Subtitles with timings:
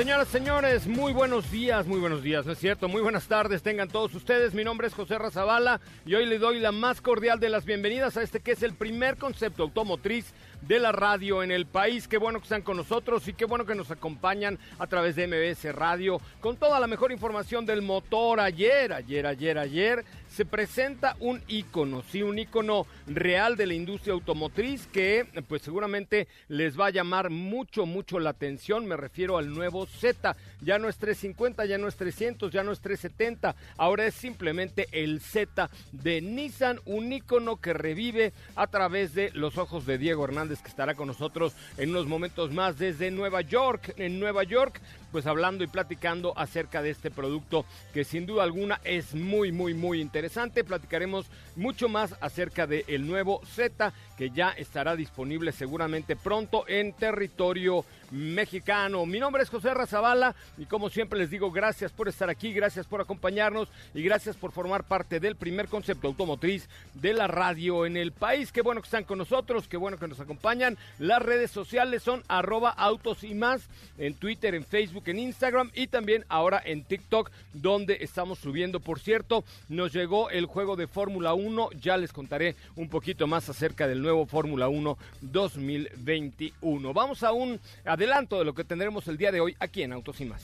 [0.00, 2.88] Señoras, señores, muy buenos días, muy buenos días, ¿no es cierto?
[2.88, 4.54] Muy buenas tardes, tengan todos ustedes.
[4.54, 8.16] Mi nombre es José Razabala y hoy le doy la más cordial de las bienvenidas
[8.16, 10.32] a este que es el primer concepto automotriz
[10.62, 12.08] de la radio en el país.
[12.08, 15.26] Qué bueno que están con nosotros y qué bueno que nos acompañan a través de
[15.26, 18.40] MBS Radio con toda la mejor información del motor.
[18.40, 24.14] Ayer, ayer, ayer, ayer se presenta un icono, sí, un icono real de la industria
[24.14, 28.86] automotriz que pues seguramente les va a llamar mucho, mucho la atención.
[28.86, 30.36] Me refiero al nuevo Z.
[30.60, 33.56] Ya no es 350, ya no es 300, ya no es 370.
[33.76, 39.58] Ahora es simplemente el Z de Nissan, un icono que revive a través de los
[39.58, 43.94] ojos de Diego Hernández que estará con nosotros en unos momentos más desde Nueva York.
[43.96, 44.80] En Nueva York
[45.12, 49.74] pues hablando y platicando acerca de este producto que sin duda alguna es muy, muy,
[49.74, 50.64] muy interesante.
[50.64, 56.92] Platicaremos mucho más acerca del el nuevo Z que ya estará disponible seguramente pronto en
[56.92, 59.06] territorio mexicano.
[59.06, 62.86] Mi nombre es José Razabala y como siempre les digo gracias por estar aquí, gracias
[62.86, 67.96] por acompañarnos y gracias por formar parte del primer concepto automotriz de la radio en
[67.96, 68.52] el país.
[68.52, 70.76] Qué bueno que están con nosotros, qué bueno que nos acompañan.
[70.98, 75.86] Las redes sociales son arroba autos y más en Twitter, en Facebook, en Instagram y
[75.86, 78.80] también ahora en TikTok donde estamos subiendo.
[78.80, 83.48] Por cierto, nos llegó el juego de Fórmula 1, ya les contaré un poquito más
[83.48, 86.92] acerca del nuevo Fórmula 1 2021.
[86.92, 90.20] Vamos a un adelanto de lo que tendremos el día de hoy aquí en Autos
[90.20, 90.42] y más.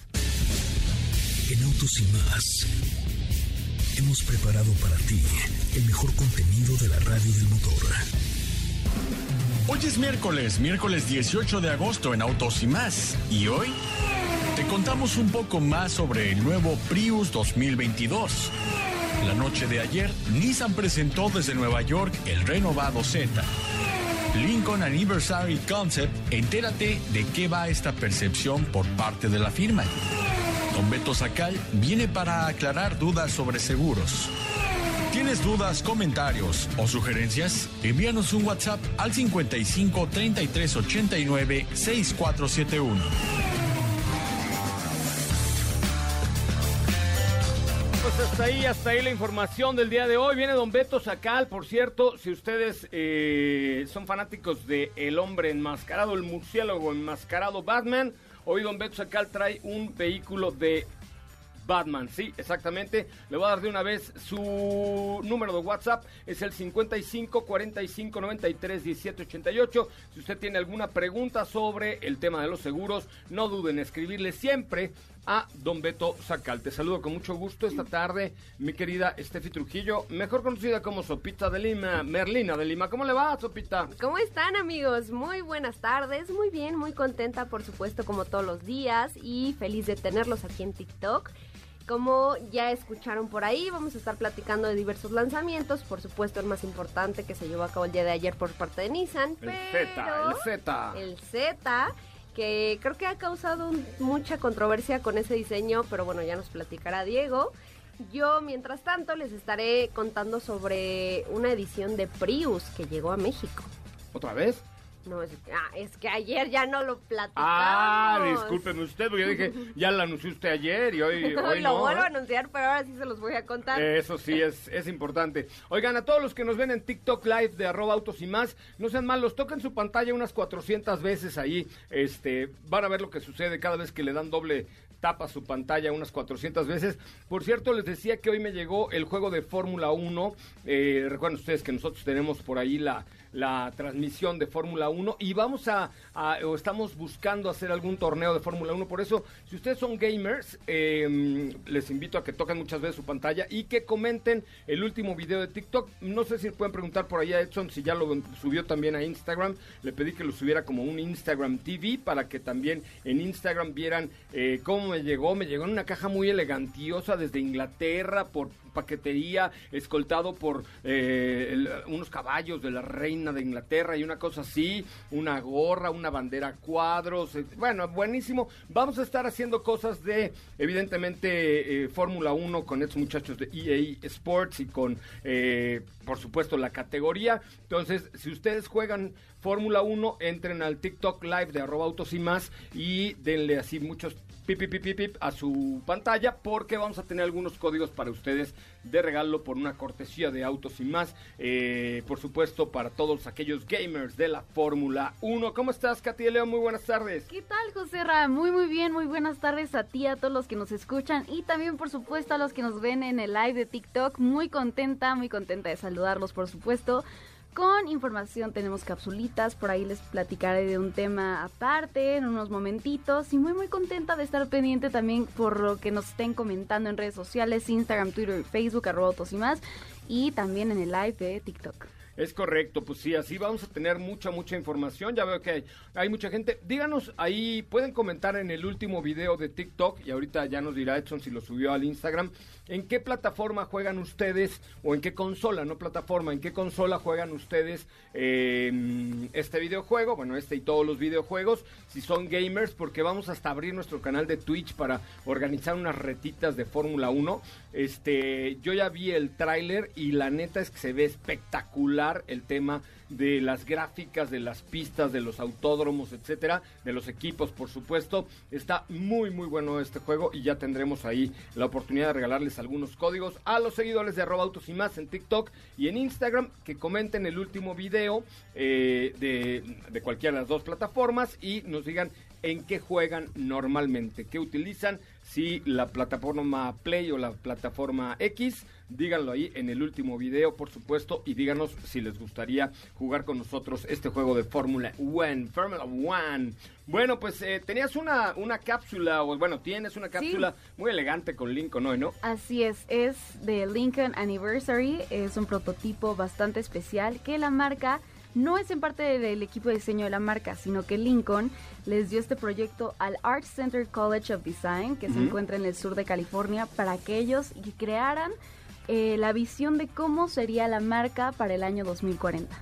[1.50, 2.86] En Autos y más
[3.98, 5.22] hemos preparado para ti
[5.74, 7.72] el mejor contenido de la radio del motor.
[9.68, 13.16] Hoy es miércoles, miércoles 18 de agosto en Autos y más.
[13.30, 13.68] Y hoy
[14.56, 18.50] te contamos un poco más sobre el nuevo Prius 2022.
[19.26, 23.28] La noche de ayer, Nissan presentó desde Nueva York el renovado Z.
[24.34, 29.84] Lincoln Anniversary Concept, entérate de qué va esta percepción por parte de la firma.
[30.74, 34.30] Don Beto Sacal viene para aclarar dudas sobre seguros.
[35.12, 37.68] ¿Tienes dudas, comentarios o sugerencias?
[37.82, 43.55] Envíanos un WhatsApp al 55 33 89 6471.
[48.16, 50.36] Pues hasta ahí, hasta ahí la información del día de hoy.
[50.36, 56.14] Viene Don Beto Sacal, por cierto, si ustedes eh, son fanáticos de El Hombre Enmascarado,
[56.14, 58.14] el murciélago enmascarado Batman,
[58.46, 60.86] hoy Don Beto Sacal trae un vehículo de
[61.66, 62.08] Batman.
[62.08, 63.06] Sí, exactamente.
[63.28, 66.04] Le voy a dar de una vez su número de WhatsApp.
[66.24, 69.88] Es el 55 45 93 17 88.
[70.14, 74.32] Si usted tiene alguna pregunta sobre el tema de los seguros, no duden en escribirle
[74.32, 74.92] siempre
[75.26, 76.60] a Don Beto Sacal.
[76.60, 81.50] Te saludo con mucho gusto esta tarde, mi querida Estefi Trujillo, mejor conocida como Sopita
[81.50, 82.88] de Lima, Merlina de Lima.
[82.88, 83.88] ¿Cómo le va, Sopita?
[84.00, 85.10] ¿Cómo están, amigos?
[85.10, 89.86] Muy buenas tardes, muy bien, muy contenta, por supuesto, como todos los días, y feliz
[89.86, 91.30] de tenerlos aquí en TikTok.
[91.86, 95.84] Como ya escucharon por ahí, vamos a estar platicando de diversos lanzamientos.
[95.84, 98.50] Por supuesto, el más importante que se llevó a cabo el día de ayer por
[98.50, 99.36] parte de Nissan.
[99.40, 100.94] El Z, el Z.
[100.96, 101.94] El Z,
[102.36, 107.02] que creo que ha causado mucha controversia con ese diseño, pero bueno, ya nos platicará
[107.02, 107.52] Diego.
[108.12, 113.64] Yo, mientras tanto, les estaré contando sobre una edición de Prius que llegó a México.
[114.12, 114.60] ¿Otra vez?
[115.06, 117.34] No, es, ah, es que ayer ya no lo platicamos.
[117.36, 121.60] Ah, discúlpeme usted, porque yo dije, ya la anunció usted ayer y hoy, Hoy hoy
[121.60, 121.78] lo no.
[121.80, 123.80] vuelvo a anunciar, pero ahora sí se los voy a contar.
[123.80, 125.48] Eso sí es, es importante.
[125.68, 128.56] Oigan, a todos los que nos ven en TikTok Live de arroba autos y más,
[128.78, 131.66] no sean malos, toquen su pantalla unas 400 veces ahí.
[131.90, 134.66] Este, van a ver lo que sucede cada vez que le dan doble
[135.00, 136.98] tapa a su pantalla unas 400 veces.
[137.28, 140.34] Por cierto, les decía que hoy me llegó el juego de Fórmula 1.
[140.64, 143.04] Eh, recuerden ustedes que nosotros tenemos por ahí la,
[143.36, 145.90] la transmisión de Fórmula 1 y vamos a,
[146.44, 148.86] o estamos buscando hacer algún torneo de Fórmula 1.
[148.86, 153.04] Por eso, si ustedes son gamers, eh, les invito a que toquen muchas veces su
[153.04, 155.88] pantalla y que comenten el último video de TikTok.
[156.00, 158.06] No sé si pueden preguntar por ahí a Edson si ya lo
[158.40, 159.56] subió también a Instagram.
[159.82, 164.10] Le pedí que lo subiera como un Instagram TV para que también en Instagram vieran
[164.32, 165.34] eh, cómo cómo me llegó.
[165.34, 172.10] Me llegó en una caja muy elegantiosa desde Inglaterra por paquetería, escoltado por eh, unos
[172.10, 177.34] caballos de la reina de Inglaterra y una cosa así, una gorra, una bandera cuadros.
[177.34, 178.48] eh, bueno, buenísimo.
[178.68, 183.96] Vamos a estar haciendo cosas de, evidentemente, eh, Fórmula 1 con estos muchachos de EA
[184.02, 184.98] Sports y con,
[186.04, 187.40] por supuesto, la categoría.
[187.62, 192.52] Entonces, si ustedes juegan Fórmula 1, entren al TikTok Live de arroba autos y más
[192.74, 197.90] y denle así muchos pip, pip, a su pantalla porque vamos a tener algunos códigos
[197.90, 198.54] para ustedes
[198.84, 201.14] de regalo por una cortesía de autos y más.
[201.38, 205.52] Eh, por supuesto, para todos aquellos gamers de la Fórmula 1.
[205.54, 206.48] ¿Cómo estás, Katy León?
[206.48, 207.24] Muy buenas tardes.
[207.24, 208.28] ¿Qué tal, José Ra?
[208.28, 208.92] Muy, muy bien.
[208.92, 212.34] Muy buenas tardes a ti, a todos los que nos escuchan y también, por supuesto,
[212.34, 214.18] a los que nos ven en el live de TikTok.
[214.18, 217.04] Muy contenta, muy contenta de saludarlos, por supuesto.
[217.56, 223.32] Con información tenemos capsulitas, por ahí les platicaré de un tema aparte en unos momentitos
[223.32, 226.98] y muy muy contenta de estar pendiente también por lo que nos estén comentando en
[226.98, 229.60] redes sociales, Instagram, Twitter, Facebook, arroba y más
[230.06, 231.95] y también en el live de TikTok.
[232.16, 235.14] Es correcto, pues sí, así vamos a tener mucha, mucha información.
[235.14, 235.64] Ya veo que
[235.94, 236.58] hay, mucha gente.
[236.66, 240.96] Díganos ahí, pueden comentar en el último video de TikTok, y ahorita ya nos dirá
[240.96, 242.30] Edson si lo subió al Instagram,
[242.68, 247.32] en qué plataforma juegan ustedes, o en qué consola, no plataforma, en qué consola juegan
[247.32, 248.72] ustedes eh,
[249.34, 253.74] este videojuego, bueno, este y todos los videojuegos, si son gamers, porque vamos hasta abrir
[253.74, 257.42] nuestro canal de Twitch para organizar unas retitas de Fórmula 1.
[257.76, 262.42] Este, yo ya vi el tráiler y la neta es que se ve espectacular el
[262.42, 262.80] tema
[263.10, 268.26] de las gráficas, de las pistas, de los autódromos, etcétera, de los equipos, por supuesto.
[268.50, 272.96] Está muy, muy bueno este juego y ya tendremos ahí la oportunidad de regalarles algunos
[272.96, 276.76] códigos a los seguidores de arroba autos y más en TikTok y en Instagram que
[276.76, 278.24] comenten el último video
[278.54, 282.10] eh, de, de cualquiera de las dos plataformas y nos digan
[282.42, 289.32] en qué juegan normalmente, qué utilizan, si la plataforma Play o la plataforma X, díganlo
[289.32, 293.86] ahí en el último video, por supuesto, y díganos si les gustaría jugar con nosotros
[293.90, 296.52] este juego de Fórmula One, Fórmula One.
[296.86, 301.52] Bueno, pues eh, tenías una, una cápsula, o bueno, tienes una cápsula muy elegante con
[301.52, 302.12] Lincoln hoy, ¿no?
[302.22, 308.00] Así es, es de Lincoln Anniversary, es un prototipo bastante especial que la marca
[308.36, 311.50] no es en parte del equipo de diseño de la marca, sino que Lincoln
[311.86, 315.74] les dio este proyecto al Art Center College of Design, que se encuentra en el
[315.74, 318.30] sur de California, para que ellos crearan
[318.88, 322.54] eh, la visión de cómo sería la marca para el año 2040.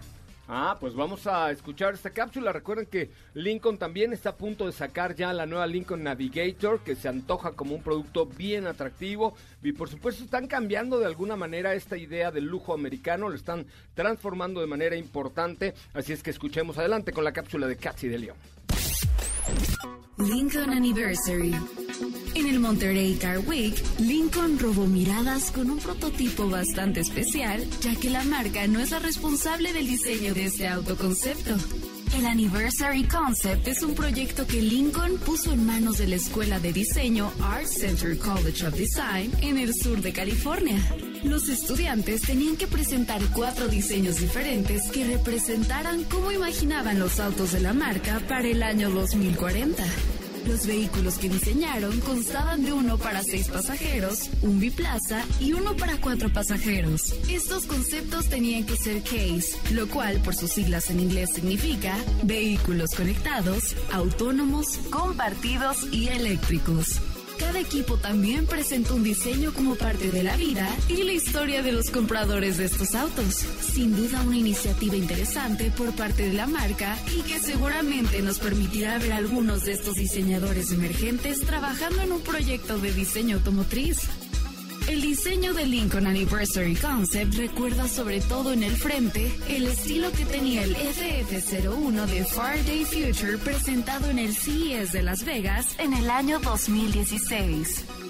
[0.47, 2.53] Ah, pues vamos a escuchar esta cápsula.
[2.53, 6.97] Recuerden que Lincoln también está a punto de sacar ya la nueva Lincoln Navigator, que
[6.97, 9.35] se antoja como un producto bien atractivo.
[9.63, 13.67] Y por supuesto están cambiando de alguna manera esta idea del lujo americano, lo están
[13.95, 15.75] transformando de manera importante.
[15.95, 18.37] Así es que escuchemos adelante con la cápsula de Katsi de León.
[20.19, 21.84] Lincoln Anniversary.
[22.35, 28.11] En el Monterey Car Week, Lincoln robó miradas con un prototipo bastante especial, ya que
[28.11, 31.57] la marca no es la responsable del diseño de este autoconcepto.
[32.17, 36.73] El Anniversary Concept es un proyecto que Lincoln puso en manos de la escuela de
[36.73, 40.79] diseño Art Center College of Design en el sur de California.
[41.23, 47.61] Los estudiantes tenían que presentar cuatro diseños diferentes que representaran cómo imaginaban los autos de
[47.61, 49.85] la marca para el año 2040.
[50.47, 55.99] Los vehículos que diseñaron constaban de uno para seis pasajeros, un biplaza y uno para
[56.01, 57.15] cuatro pasajeros.
[57.31, 62.91] Estos conceptos tenían que ser CASE, lo cual por sus siglas en inglés significa vehículos
[62.95, 67.01] conectados, autónomos, compartidos y eléctricos.
[67.39, 71.73] Cada equipo también presentó un diseño como parte de la vida y la historia de
[71.73, 73.35] los compradores de estos autos.
[73.73, 78.99] Sin duda una iniciativa interesante por parte de la marca y que seguramente nos permitirá
[78.99, 83.99] ver a algunos de estos diseñadores emergentes trabajando en un proyecto de diseño automotriz.
[84.87, 90.27] El diseño del Lincoln Anniversary Concept recuerda sobre todo en el frente el estilo que
[90.27, 96.11] tenía el FF01 de Faraday Future presentado en el CES de Las Vegas en el
[96.11, 98.04] año 2016.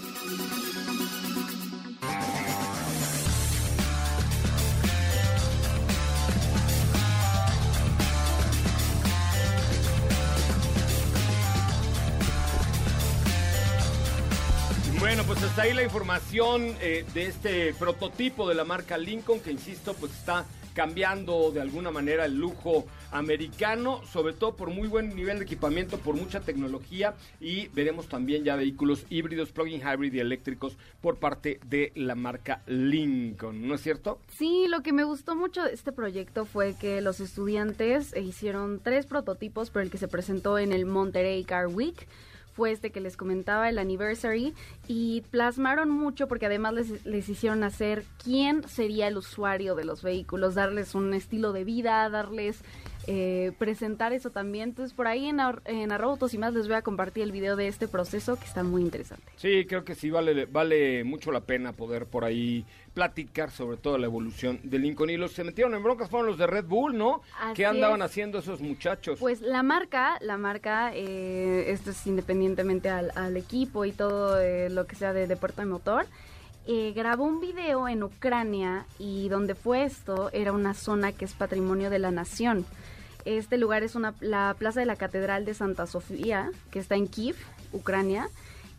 [15.27, 19.95] Pues hasta ahí la información eh, de este prototipo de la marca Lincoln, que insisto,
[19.95, 25.39] pues está cambiando de alguna manera el lujo americano, sobre todo por muy buen nivel
[25.39, 30.77] de equipamiento, por mucha tecnología y veremos también ya vehículos híbridos, plug-in hybrid y eléctricos
[31.01, 34.19] por parte de la marca Lincoln, ¿no es cierto?
[34.37, 39.07] Sí, lo que me gustó mucho de este proyecto fue que los estudiantes hicieron tres
[39.07, 42.07] prototipos, pero el que se presentó en el Monterey Car Week
[42.55, 44.55] fue este que les comentaba, el anniversary,
[44.87, 50.03] y plasmaron mucho porque además les, les hicieron hacer quién sería el usuario de los
[50.03, 52.63] vehículos, darles un estilo de vida, darles
[53.07, 54.71] eh, presentar eso también.
[54.71, 57.33] Entonces, por ahí en, ar- en arroba autos y más les voy a compartir el
[57.33, 59.25] video de este proceso que está muy interesante.
[59.37, 63.99] Sí, creo que sí vale, vale mucho la pena poder por ahí platicar sobre toda
[63.99, 65.11] la evolución de Lincoln.
[65.11, 67.23] Y los que se metieron en broncas fueron los de Red Bull, ¿no?
[67.41, 68.07] Así ¿Qué andaban es.
[68.07, 69.19] haciendo esos muchachos?
[69.19, 74.71] Pues la marca, la marca, eh, esto es independientemente al, al equipo y todo eh,
[74.71, 76.07] lo que sea de deporte de motor,
[76.67, 81.35] eh, grabó un video en Ucrania y donde fue esto era una zona que es
[81.35, 82.65] patrimonio de la nación.
[83.25, 87.07] Este lugar es una, la plaza de la Catedral de Santa Sofía, que está en
[87.07, 87.37] Kiev,
[87.73, 88.29] Ucrania,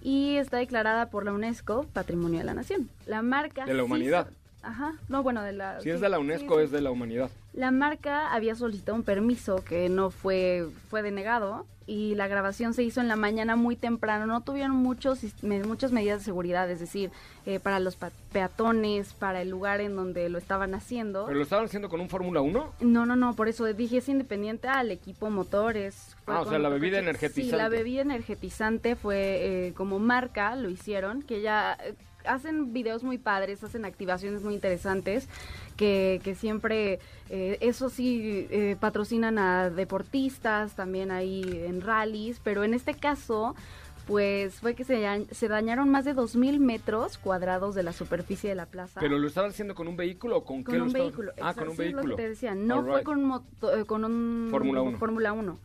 [0.04, 2.90] y está declarada por la UNESCO Patrimonio de la Nación.
[3.08, 3.66] La marca...
[3.66, 4.30] De la humanidad.
[4.62, 5.82] Ajá, no, bueno, de la...
[5.82, 6.64] si es de la UNESCO, sí.
[6.66, 7.30] es de la humanidad.
[7.56, 12.84] La marca había solicitado un permiso que no fue, fue denegado y la grabación se
[12.84, 14.26] hizo en la mañana muy temprano.
[14.26, 17.12] No tuvieron muchos, muchas medidas de seguridad, es decir,
[17.46, 17.98] eh, para los
[18.34, 21.28] peatones, para el lugar en donde lo estaban haciendo.
[21.28, 22.74] ¿Pero lo estaban haciendo con un Fórmula 1?
[22.82, 26.18] No, no, no, por eso dije es independiente al equipo motores.
[26.26, 27.10] Ah, o sea, la bebida coche.
[27.10, 27.52] energetizante.
[27.52, 31.94] Sí, la bebida energetizante fue eh, como marca, lo hicieron, que ya eh,
[32.28, 35.30] hacen videos muy padres, hacen activaciones muy interesantes,
[35.78, 42.64] que, que siempre, eh, eso sí, eh, patrocinan a deportistas, también ahí en rallies, pero
[42.64, 43.56] en este caso...
[44.08, 48.56] Pues fue que se, se dañaron más de 2.000 metros cuadrados de la superficie de
[48.56, 49.00] la plaza.
[49.00, 51.32] ¿Pero lo estaban haciendo con un vehículo o con, qué Con lo un estaban- vehículo.
[51.38, 52.16] Ah, exacto, con un sí, es lo vehículo.
[52.16, 52.54] que te decía.
[52.54, 53.04] No All fue right.
[53.04, 54.98] con, un moto- eh, con un Fórmula uno.
[55.00, 55.58] Fórmula 1.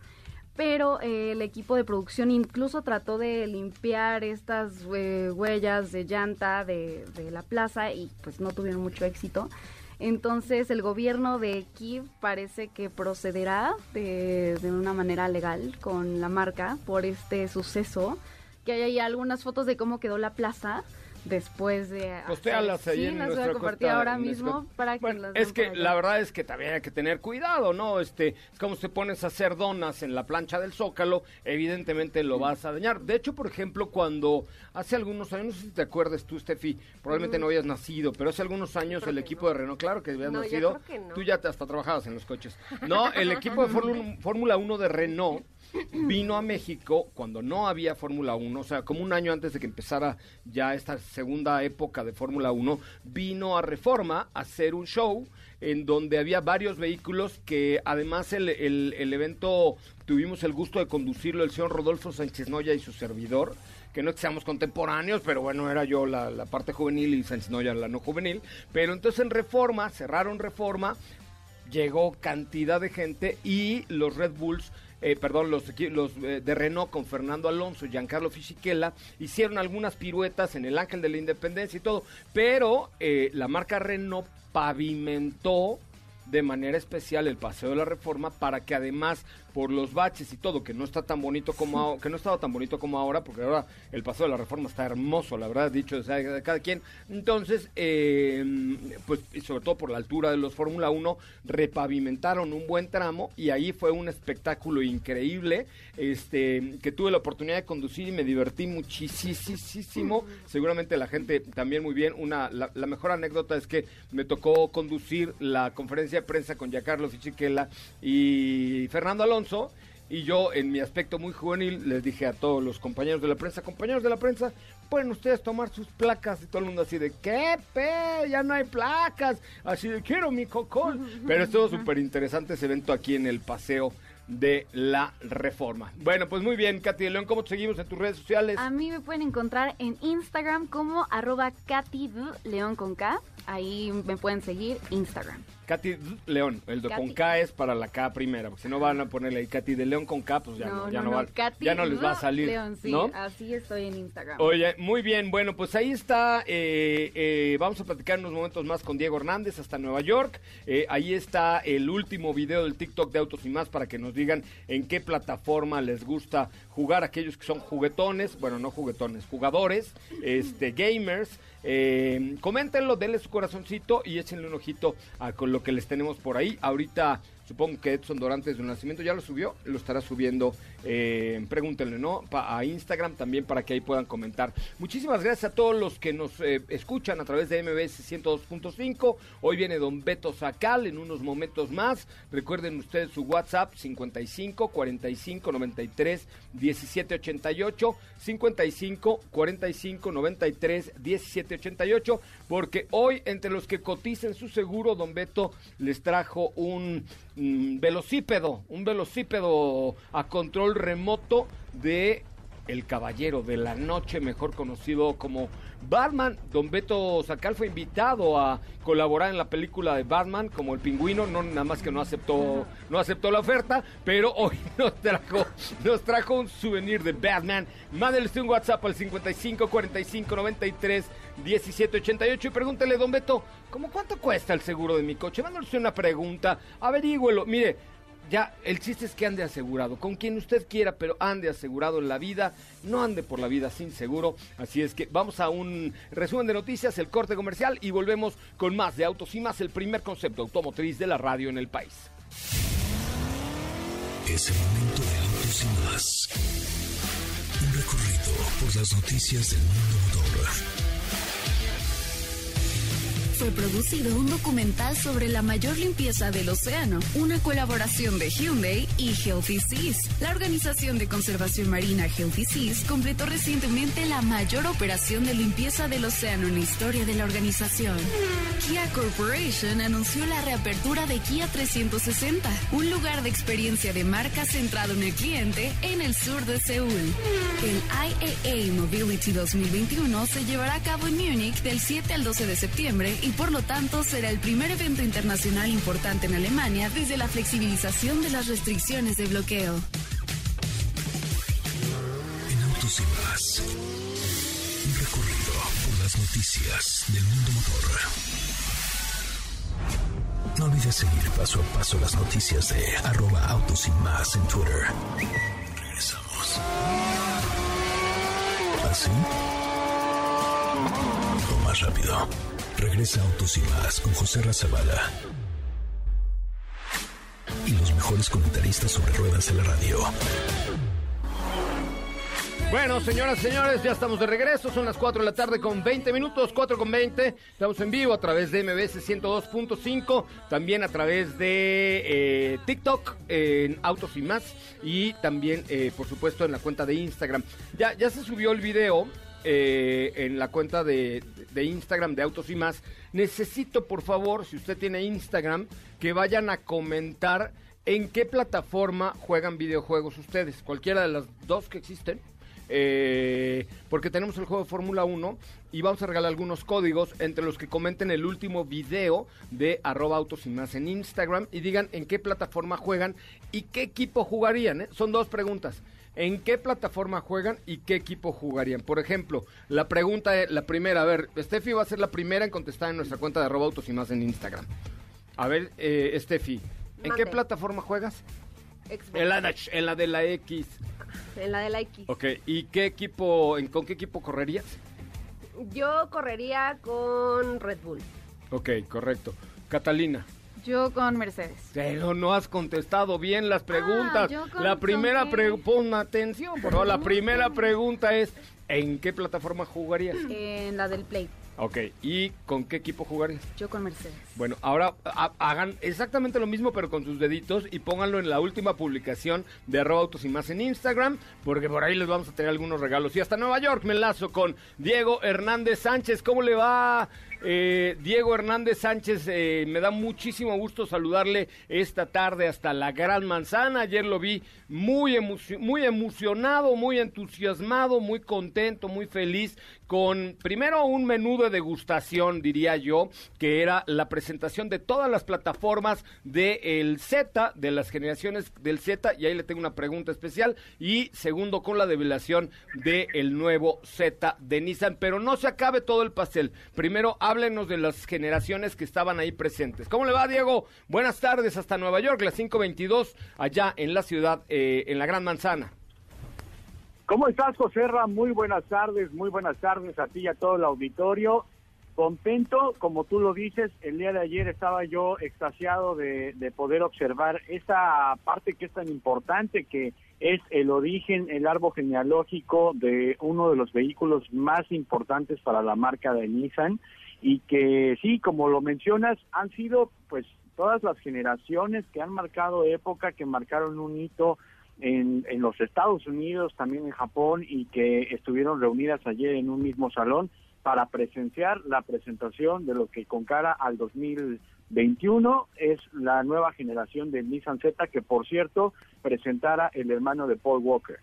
[0.57, 6.64] Pero eh, el equipo de producción incluso trató de limpiar estas eh, huellas de llanta
[6.64, 9.50] de, de la plaza y pues no tuvieron mucho éxito.
[10.00, 16.28] Entonces el gobierno de Kiev parece que procederá de, de una manera legal con la
[16.28, 18.19] marca por este suceso.
[18.64, 20.85] Que hay ahí algunas fotos de cómo quedó la plaza
[21.25, 22.11] después de...
[22.12, 25.33] hacer- Postéalas ahí sí, en las voy a compartir ahora mismo para que Bueno, las
[25.37, 28.00] es que la verdad es que también hay que tener cuidado, ¿no?
[28.00, 32.23] Este, es como si te pones a hacer donas en la plancha del Zócalo, evidentemente
[32.23, 33.00] lo vas a dañar.
[33.03, 36.79] De hecho, por ejemplo, cuando hace algunos años, no sé si te acuerdas tú, Steffi,
[37.03, 39.49] probablemente no habías nacido, pero hace algunos años el equipo no.
[39.49, 41.15] de Renault, claro que habías No, yo nacido, creo que no.
[41.15, 42.57] tú ya te- hasta trabajabas en los coches.
[42.87, 45.45] No, el equipo de Fórmula- Fórmula 1 de Renault
[45.93, 49.61] vino a México cuando no había Fórmula 1, o sea, como un año antes de
[49.61, 54.87] que empezara ya esta segunda época de Fórmula 1, vino a Reforma a hacer un
[54.87, 55.27] show
[55.61, 61.45] en donde había varios vehículos que además el, el- evento tuvimos el gusto de conducirlo
[61.45, 63.55] el señor Rodolfo Sánchez Noya y su servidor
[63.93, 67.75] que no seamos contemporáneos, pero bueno, era yo la, la parte juvenil y Sánchez Noya
[67.75, 68.41] la no juvenil,
[68.73, 70.97] pero entonces en Reforma, cerraron Reforma,
[71.71, 77.07] llegó cantidad de gente y los Red Bulls, eh, perdón, los, eh, de Renault con
[77.07, 81.80] Fernando Alonso y Giancarlo Fisichella hicieron algunas piruetas en el Ángel de la Independencia y
[81.80, 85.78] todo, pero eh, la marca Renault pavimentó
[86.26, 90.37] de manera especial el paseo de la Reforma para que además por los baches y
[90.37, 93.42] todo que no está tan bonito como que no estaba tan bonito como ahora porque
[93.42, 96.83] ahora el paseo de la Reforma está hermoso la verdad dicho de cada quien.
[97.09, 98.45] Entonces eh,
[99.07, 103.30] pues y sobre todo por la altura de los Fórmula 1 repavimentaron un buen tramo
[103.37, 105.66] y ahí fue un espectáculo increíble.
[105.97, 110.25] Este que tuve la oportunidad de conducir y me divertí muchísimo.
[110.47, 112.14] Seguramente la gente también muy bien.
[112.16, 117.09] Una la, mejor anécdota es que me tocó conducir la conferencia de prensa con Giancarlo
[117.09, 117.69] Fichiquela
[118.02, 119.39] y Fernando Alonso
[120.11, 123.37] y yo en mi aspecto muy juvenil les dije a todos los compañeros de la
[123.37, 124.52] prensa, compañeros de la prensa,
[124.90, 128.28] pueden ustedes tomar sus placas y todo el mundo así de ¿qué pe?
[128.28, 131.00] Ya no hay placas, así de quiero mi cocol.
[131.26, 133.92] Pero estuvo súper interesante ese evento aquí en el paseo
[134.26, 135.92] de la reforma.
[135.97, 138.59] Bueno, pues muy bien, Katy de León, ¿cómo te seguimos en tus redes sociales?
[138.59, 142.11] A mí me pueden encontrar en Instagram como arroba Katy
[142.44, 143.20] León con K.
[143.47, 145.42] Ahí me pueden seguir Instagram.
[145.71, 145.97] Katy
[146.27, 147.12] León, el de con.
[147.12, 149.87] K es para la K primera, porque si no van a ponerle ahí Katy de
[149.87, 152.15] León con K, pues ya no, ya no, va, Katy ya no les va a
[152.17, 153.09] salir, León, sí, ¿no?
[153.15, 154.41] así estoy en Instagram.
[154.41, 158.83] Oye, muy bien, bueno, pues ahí está, eh, eh, vamos a platicar unos momentos más
[158.83, 163.21] con Diego Hernández hasta Nueva York, Eh, ahí está el último video del TikTok de
[163.21, 167.47] Autos y Más para que nos digan en qué plataforma les gusta jugar aquellos que
[167.47, 169.93] son juguetones, bueno, no juguetones, jugadores,
[170.25, 175.73] este, gamers, eh, coméntenlo, denle su corazoncito y échenle un ojito a con lo que
[175.73, 179.76] les tenemos por ahí, ahorita supongo que Edson Dorantes de Nacimiento ya lo subió, lo
[179.76, 180.54] estará subiendo,
[180.85, 182.23] eh, pregúntenle, ¿no?
[182.30, 184.54] a Instagram también para que ahí puedan comentar.
[184.78, 189.16] Muchísimas gracias a todos los que nos eh, escuchan a través de MBS 102.5.
[189.40, 192.07] Hoy viene Don Beto Sacal en unos momentos más.
[192.30, 202.87] Recuerden ustedes su WhatsApp 55 45 93 17 88 55 45 93 17 88 porque
[202.90, 207.04] hoy entre los que coticen su seguro Don Beto les trajo un
[207.40, 212.23] velocípedo, un velocípedo a control remoto de
[212.71, 215.49] el Caballero de la Noche, mejor conocido como
[215.89, 216.39] Batman.
[216.53, 221.27] Don Beto Sacal fue invitado a colaborar en la película de Batman como el pingüino,
[221.27, 225.47] no nada más que no aceptó, no aceptó la oferta, pero hoy nos trajo,
[225.85, 227.67] nos trajo un souvenir de Batman.
[227.93, 231.05] Mándale un WhatsApp al 55 45 93
[231.45, 235.43] 17 88 y pregúntele, Don Beto, ¿cómo cuánto cuesta el seguro de mi coche?
[235.43, 237.47] Mándale una pregunta, averígüelo.
[237.47, 237.77] Mire,
[238.30, 242.08] ya, el chiste es que ande asegurado, con quien usted quiera, pero ande asegurado en
[242.08, 244.37] la vida, no ande por la vida sin seguro.
[244.56, 248.76] Así es que vamos a un resumen de noticias, el corte comercial y volvemos con
[248.76, 251.92] más de autos y más, el primer concepto automotriz de la radio en el país.
[254.28, 256.28] Es el momento de autos y más.
[257.62, 260.79] Un recorrido por las noticias del mundo motor
[263.40, 269.14] fue producido un documental sobre la mayor limpieza del océano, una colaboración de Hyundai y
[269.14, 269.97] Healthy Seas.
[270.20, 276.04] La organización de conservación marina Healthy Seas completó recientemente la mayor operación de limpieza del
[276.04, 277.97] océano en la historia de la organización.
[278.66, 284.92] Kia Corporation anunció la reapertura de Kia 360, un lugar de experiencia de marca centrado
[284.92, 286.90] en el cliente en el sur de Seúl.
[287.64, 292.56] El IAA Mobility 2021 se llevará a cabo en Múnich del 7 al 12 de
[292.56, 297.28] septiembre y por lo tanto será el primer evento internacional importante en Alemania desde la
[297.28, 299.75] flexibilización de las restricciones de bloqueo.
[302.50, 303.62] En Autos y Más,
[304.87, 305.52] un recorrido
[305.84, 307.90] por las noticias del mundo motor.
[310.58, 314.87] No olvides seguir paso a paso las noticias de arroba autos y más en Twitter.
[315.78, 316.60] Regresamos.
[318.90, 319.10] ¿Así?
[319.10, 319.96] ¿Ah,
[321.54, 322.50] o más rápido.
[322.80, 325.10] Regresa Autos y Más con José Razabala.
[327.66, 329.99] Y los mejores comentaristas sobre ruedas en la radio.
[332.70, 334.70] Bueno, señoras y señores, ya estamos de regreso.
[334.70, 337.34] Son las 4 de la tarde con 20 minutos, 4 con 20.
[337.52, 343.78] Estamos en vivo a través de MBS 102.5, también a través de eh, TikTok en
[343.82, 347.43] Autos y Más y también, eh, por supuesto, en la cuenta de Instagram.
[347.76, 349.06] Ya, ya se subió el video
[349.45, 351.23] eh, en la cuenta de,
[351.55, 352.83] Instagram de Autos y más.
[353.13, 355.67] Necesito, por favor, si usted tiene Instagram,
[355.99, 357.53] que vayan a comentar
[357.87, 360.63] en qué plataforma juegan videojuegos ustedes.
[360.63, 362.21] Cualquiera de las dos que existen.
[362.73, 365.39] Eh, porque tenemos el juego de Fórmula 1
[365.73, 370.17] y vamos a regalar algunos códigos entre los que comenten el último video de arroba
[370.17, 373.17] autos y más en Instagram y digan en qué plataforma juegan
[373.50, 374.83] y qué equipo jugarían.
[374.83, 374.89] ¿eh?
[374.93, 375.83] Son dos preguntas
[376.16, 378.80] en qué plataforma juegan y qué equipo jugarían.
[378.80, 382.50] Por ejemplo, la pregunta, la primera, a ver, Steffi va a ser la primera en
[382.50, 384.66] contestar en nuestra cuenta de Robautos y más en Instagram.
[385.36, 386.60] A ver, eh, Steffi,
[387.02, 388.23] ¿en qué plataforma juegas?
[389.14, 390.66] En la, en la de la X.
[391.36, 392.04] En la de la X.
[392.06, 394.64] Ok, ¿y qué equipo, en, con qué equipo correrías?
[395.73, 397.99] Yo correría con Red Bull.
[398.50, 399.34] Ok, correcto.
[399.68, 400.25] Catalina.
[400.64, 401.58] Yo con Mercedes.
[401.73, 404.30] Pero no has contestado bien las preguntas.
[404.32, 406.86] Ah, la primera pregunta, pon atención, por favor.
[406.86, 408.32] La primera pregunta es,
[408.68, 410.16] ¿en qué plataforma jugarías?
[410.28, 411.28] En la del Play.
[411.62, 413.42] Ok, ¿y con qué equipo jugarías?
[413.58, 414.14] Yo con Mercedes.
[414.36, 414.94] Bueno, ahora
[415.38, 419.80] hagan exactamente lo mismo pero con sus deditos y pónganlo en la última publicación de
[419.80, 423.14] arroba autos y más en Instagram, porque por ahí les vamos a tener algunos regalos.
[423.14, 426.23] Y hasta Nueva York me enlazo con Diego Hernández Sánchez.
[426.23, 427.10] ¿Cómo le va?
[427.43, 433.25] Eh, Diego Hernández Sánchez, eh, me da muchísimo gusto saludarle esta tarde hasta la Gran
[433.25, 433.81] Manzana.
[433.81, 435.17] Ayer lo vi muy,
[435.59, 439.57] muy emocionado, muy entusiasmado, muy contento, muy feliz
[439.91, 445.25] con primero un menú de degustación, diría yo, que era la presentación de todas las
[445.25, 450.55] plataformas del Z, de las generaciones del Z, y ahí le tengo una pregunta especial,
[450.79, 452.50] y segundo con la develación
[452.85, 456.53] del nuevo Z de Nissan, pero no se acabe todo el pastel.
[456.76, 459.89] Primero háblenos de las generaciones que estaban ahí presentes.
[459.89, 460.67] ¿Cómo le va, Diego?
[460.87, 465.25] Buenas tardes hasta Nueva York, las 5.22, allá en la ciudad, eh, en la Gran
[465.25, 465.73] Manzana.
[467.10, 470.62] ¿Cómo estás, José Muy buenas tardes, muy buenas tardes a ti y a todo el
[470.62, 471.44] auditorio.
[471.96, 476.82] contento, como tú lo dices, el día de ayer estaba yo extasiado de, de poder
[476.82, 483.16] observar esa parte que es tan importante que es el origen, el árbol genealógico de
[483.18, 486.78] uno de los vehículos más importantes para la marca de Nissan
[487.20, 492.62] y que sí, como lo mencionas, han sido pues todas las generaciones que han marcado
[492.62, 494.38] época, que marcaron un hito
[494.80, 499.62] en, en los Estados Unidos, también en Japón y que estuvieron reunidas ayer en un
[499.62, 500.30] mismo salón
[500.62, 507.10] para presenciar la presentación de lo que con cara al 2021 es la nueva generación
[507.10, 510.99] de Nissan Z que por cierto presentara el hermano de Paul Walker.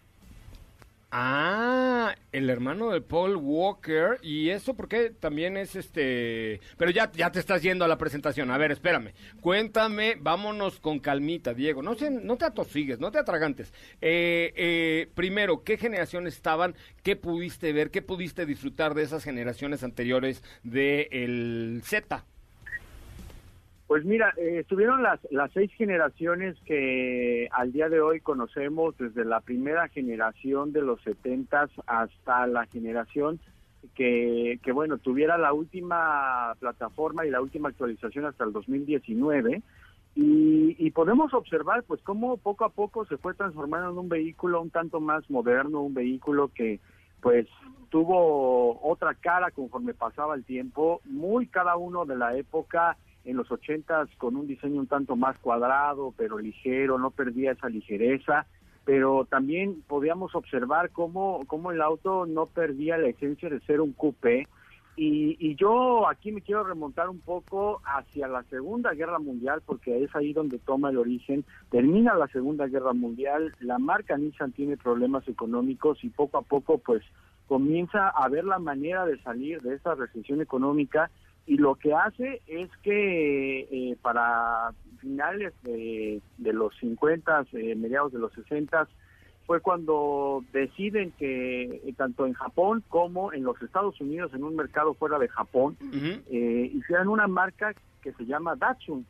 [1.09, 4.19] Ah, el hermano de Paul Walker.
[4.21, 6.59] Y eso porque también es este...
[6.77, 8.51] Pero ya, ya te estás yendo a la presentación.
[8.51, 9.13] A ver, espérame.
[9.39, 11.81] Cuéntame, vámonos con calmita, Diego.
[11.81, 13.73] No, se, no te atosigues, no te atragantes.
[14.01, 16.75] Eh, eh, primero, ¿qué generación estaban?
[17.03, 17.89] ¿Qué pudiste ver?
[17.89, 22.25] ¿Qué pudiste disfrutar de esas generaciones anteriores del el Z?
[23.87, 29.23] Pues mira, eh, estuvieron las, las seis generaciones que al día de hoy conocemos, desde
[29.23, 33.39] la primera generación de los setentas hasta la generación
[33.95, 39.61] que, que, bueno, tuviera la última plataforma y la última actualización hasta el 2019.
[40.15, 44.61] Y, y podemos observar, pues, cómo poco a poco se fue transformando en un vehículo
[44.61, 46.81] un tanto más moderno, un vehículo que,
[47.21, 47.47] pues,
[47.89, 53.51] tuvo otra cara conforme pasaba el tiempo, muy cada uno de la época en los
[53.51, 58.47] ochentas con un diseño un tanto más cuadrado, pero ligero, no perdía esa ligereza,
[58.85, 63.91] pero también podíamos observar cómo, cómo el auto no perdía la esencia de ser un
[63.91, 64.47] coupé.
[64.95, 70.03] Y, y yo aquí me quiero remontar un poco hacia la Segunda Guerra Mundial, porque
[70.03, 71.43] es ahí donde toma el origen.
[71.69, 76.77] Termina la Segunda Guerra Mundial, la marca Nissan tiene problemas económicos y poco a poco
[76.77, 77.03] pues
[77.45, 81.11] comienza a ver la manera de salir de esa recesión económica
[81.47, 88.19] y lo que hace es que eh, para finales de, los 50, eh, mediados de
[88.19, 88.87] los 60,
[89.45, 94.57] fue cuando deciden que eh, tanto en Japón como en los Estados Unidos, en un
[94.57, 95.77] mercado fuera de Japón,
[96.29, 99.05] hicieran una marca que se llama Datsun,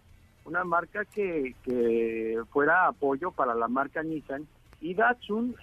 [0.45, 4.45] una marca que, que fuera apoyo para la marca Nissan.
[4.80, 5.56] Y Datsun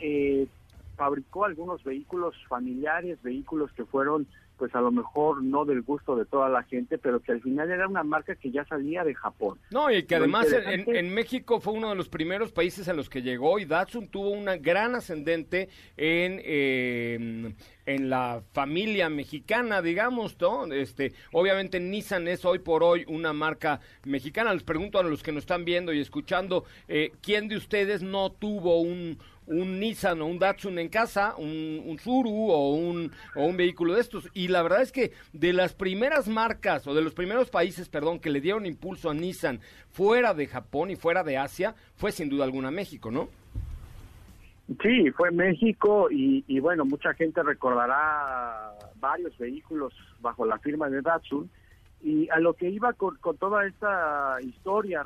[0.97, 6.25] fabricó algunos vehículos familiares, vehículos que fueron pues a lo mejor no del gusto de
[6.25, 9.59] toda la gente, pero que al final era una marca que ya salía de Japón.
[9.71, 13.23] No, y que además en, México fue uno de los primeros países en los que
[13.23, 17.55] llegó y Datsun tuvo una gran ascendente en, eh,
[17.87, 20.73] en la familia mexicana, digamos, ¿no?
[20.73, 24.53] Este, obviamente Nissan es hoy por hoy una marca mexicana.
[24.53, 28.31] Les pregunto a los que nos están viendo y escuchando, eh, ¿quién de ustedes no
[28.31, 33.45] tuvo un un Nissan o un Datsun en casa, un, un Suru o un, o
[33.45, 34.29] un vehículo de estos.
[34.35, 38.21] Y la verdad es que de las primeras marcas o de los primeros países, perdón,
[38.21, 42.29] que le dieron impulso a Nissan fuera de Japón y fuera de Asia, fue sin
[42.29, 43.29] duda alguna México, ¿no?
[44.83, 51.03] Sí, fue México y, y bueno, mucha gente recordará varios vehículos bajo la firma de
[51.03, 51.51] Datsun.
[52.03, 55.03] Y a lo que iba con, con toda esta historia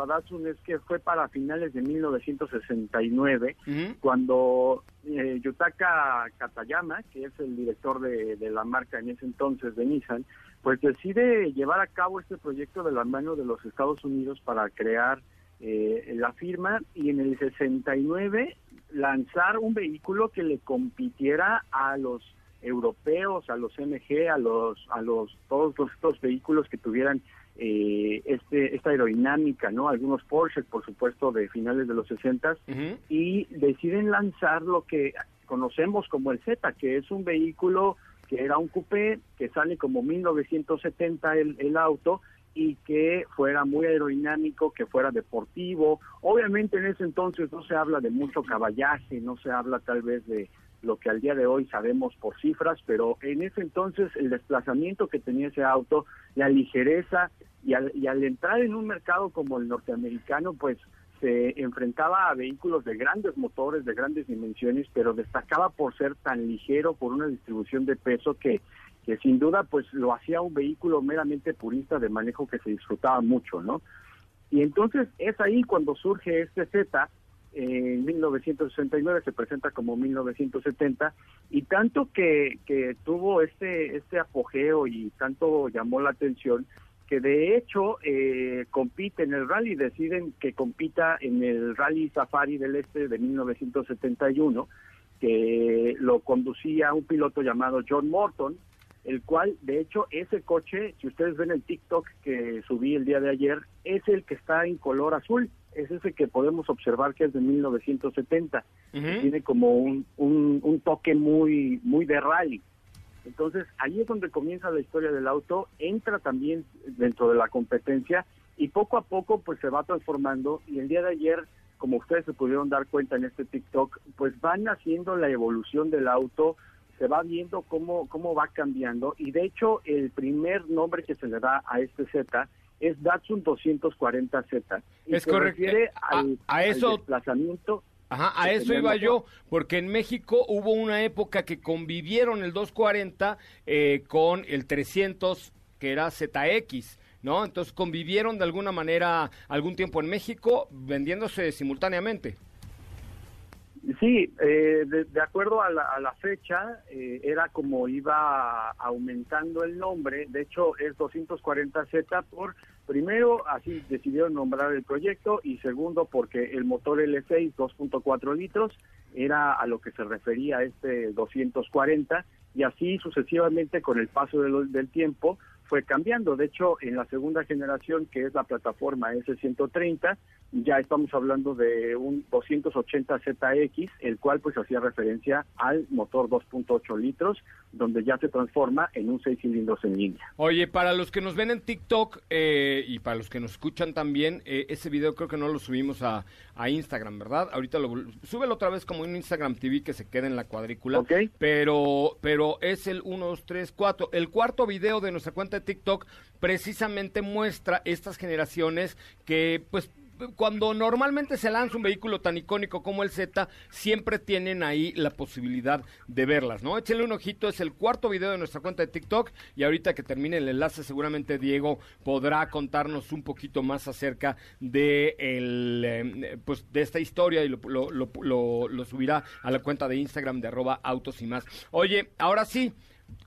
[0.00, 3.56] a Datsun es que fue para finales de 1969,
[4.00, 9.84] cuando eh, Yutaka Katayama, que es el director de, la marca en ese entonces de
[9.84, 10.24] Nissan,
[10.62, 14.68] pues decide llevar a cabo este proyecto de la mano de los Estados Unidos para
[14.70, 15.20] crear
[15.60, 18.56] eh, la firma y en el 69
[18.92, 22.22] lanzar un vehículo que le compitiera a los
[22.60, 27.22] europeos, a los MG, a los a los todos estos vehículos que tuvieran
[27.56, 29.88] eh, este esta aerodinámica, ¿no?
[29.88, 32.56] Algunos Porsche, por supuesto, de finales de los 60
[33.08, 35.12] y deciden lanzar lo que
[35.46, 37.96] conocemos como el Z, que es un vehículo
[38.28, 42.22] que era un coupé, que sale como 1970 el, el auto
[42.54, 46.00] y que fuera muy aerodinámico, que fuera deportivo.
[46.22, 50.26] Obviamente en ese entonces no se habla de mucho caballaje, no se habla tal vez
[50.26, 50.48] de
[50.82, 55.08] lo que al día de hoy sabemos por cifras, pero en ese entonces el desplazamiento
[55.08, 57.30] que tenía ese auto, la ligereza
[57.64, 60.78] y al, y al entrar en un mercado como el norteamericano, pues
[61.20, 66.48] se enfrentaba a vehículos de grandes motores, de grandes dimensiones, pero destacaba por ser tan
[66.48, 68.60] ligero, por una distribución de peso que,
[69.06, 73.20] que sin duda pues lo hacía un vehículo meramente purista de manejo que se disfrutaba
[73.20, 73.82] mucho, ¿no?
[74.50, 77.08] Y entonces es ahí cuando surge este Z,
[77.54, 81.12] en 1969 se presenta como 1970
[81.50, 86.66] y tanto que, que tuvo este este apogeo y tanto llamó la atención
[87.12, 92.56] que de hecho eh, compite en el rally, deciden que compita en el Rally Safari
[92.56, 94.66] del Este de 1971,
[95.20, 98.56] que lo conducía un piloto llamado John Morton,
[99.04, 103.20] el cual, de hecho, ese coche, si ustedes ven el TikTok que subí el día
[103.20, 107.24] de ayer, es el que está en color azul, es ese que podemos observar que
[107.24, 112.60] es de 1970, tiene como un, un, un toque muy, muy de rally.
[113.24, 118.26] Entonces, ahí es donde comienza la historia del auto, entra también dentro de la competencia
[118.56, 121.46] y poco a poco pues se va transformando y el día de ayer,
[121.78, 126.08] como ustedes se pudieron dar cuenta en este TikTok, pues van haciendo la evolución del
[126.08, 126.56] auto,
[126.98, 131.26] se va viendo cómo, cómo va cambiando y de hecho el primer nombre que se
[131.26, 132.48] le da a este Z
[132.82, 134.82] es Datsun 240Z.
[135.06, 135.60] Y es se correcto.
[135.62, 137.82] refiere Eh, a- al eso- desplazamiento.
[138.10, 143.38] Ajá, a eso iba yo, porque en México hubo una época que convivieron el 240
[143.66, 147.42] eh, con el 300, que era ZX, ¿no?
[147.42, 152.36] Entonces convivieron de alguna manera algún tiempo en México, vendiéndose simultáneamente.
[153.98, 159.64] Sí, eh, de, de acuerdo a la, a la fecha, eh, era como iba aumentando
[159.64, 160.26] el nombre.
[160.28, 162.54] De hecho, es 240Z por,
[162.92, 168.78] primero, así decidieron nombrar el proyecto y segundo, porque el motor L6 2.4 litros
[169.14, 174.66] era a lo que se refería este 240 y así sucesivamente con el paso de
[174.66, 176.36] del tiempo fue cambiando.
[176.36, 180.18] De hecho, en la segunda generación, que es la plataforma S130,
[180.52, 187.38] ya estamos hablando de un 280ZX, el cual pues hacía referencia al motor 2.8 litros,
[187.72, 190.32] donde ya se transforma en un 6 cilindros en línea.
[190.36, 193.94] Oye, para los que nos ven en TikTok eh, y para los que nos escuchan
[193.94, 197.48] también, eh, ese video creo que no lo subimos a, a Instagram, ¿verdad?
[197.52, 200.98] Ahorita lo súbelo otra vez como un Instagram TV que se quede en la cuadrícula.
[200.98, 201.12] Ok.
[201.38, 204.10] Pero, pero es el 1, 2, 3, 4.
[204.12, 206.06] El cuarto video de nuestra cuenta de TikTok
[206.40, 209.90] precisamente muestra estas generaciones que, pues,
[210.36, 215.10] cuando normalmente se lanza un vehículo tan icónico como el Z, siempre tienen ahí la
[215.10, 216.78] posibilidad de verlas, ¿no?
[216.78, 220.02] Échenle un ojito, es el cuarto video de nuestra cuenta de TikTok y ahorita que
[220.02, 226.64] termine el enlace seguramente Diego podrá contarnos un poquito más acerca de el, eh, pues
[226.72, 230.80] de esta historia y lo, lo- lo- subirá a la cuenta de Instagram de arroba
[230.82, 231.44] autos y más.
[231.70, 232.72] Oye, ahora sí,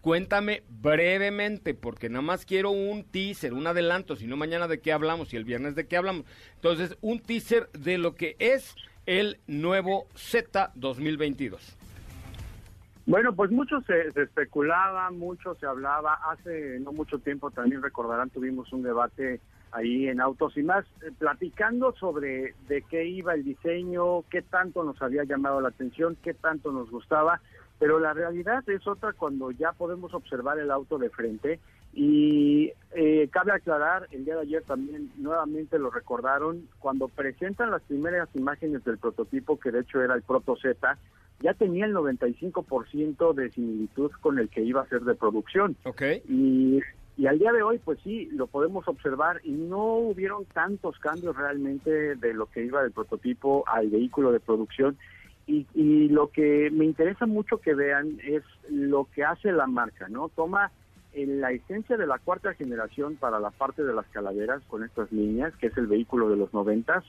[0.02, 4.92] Cuéntame brevemente, porque nada más quiero un teaser, un adelanto, si no mañana de qué
[4.92, 6.26] hablamos y el viernes de qué hablamos.
[6.56, 11.78] Entonces, un teaser de lo que es el nuevo Z 2022.
[13.08, 16.20] Bueno, pues mucho se, se especulaba, mucho se hablaba.
[16.32, 19.42] Hace no mucho tiempo también recordarán, tuvimos un debate
[19.76, 24.84] ahí en Autos y más, eh, platicando sobre de qué iba el diseño, qué tanto
[24.84, 27.42] nos había llamado la atención, qué tanto nos gustaba.
[27.80, 31.60] Pero la realidad es otra cuando ya podemos observar el auto de frente.
[31.94, 37.82] Y eh, cabe aclarar, el día de ayer también nuevamente lo recordaron, cuando presentan las
[37.84, 40.98] primeras imágenes del prototipo, que de hecho era el Proto Z,
[41.40, 45.76] ya tenía el 95% de similitud con el que iba a ser de producción.
[45.84, 46.02] ¿Ok?
[46.28, 46.82] Y,
[47.18, 51.36] y al día de hoy, pues sí, lo podemos observar y no hubieron tantos cambios
[51.36, 54.98] realmente de lo que iba del prototipo al vehículo de producción.
[55.48, 60.08] Y, y lo que me interesa mucho que vean es lo que hace la marca,
[60.10, 60.30] ¿no?
[60.30, 60.72] Toma
[61.14, 65.12] eh, la esencia de la cuarta generación para la parte de las calaveras con estas
[65.12, 67.06] líneas, que es el vehículo de los noventas,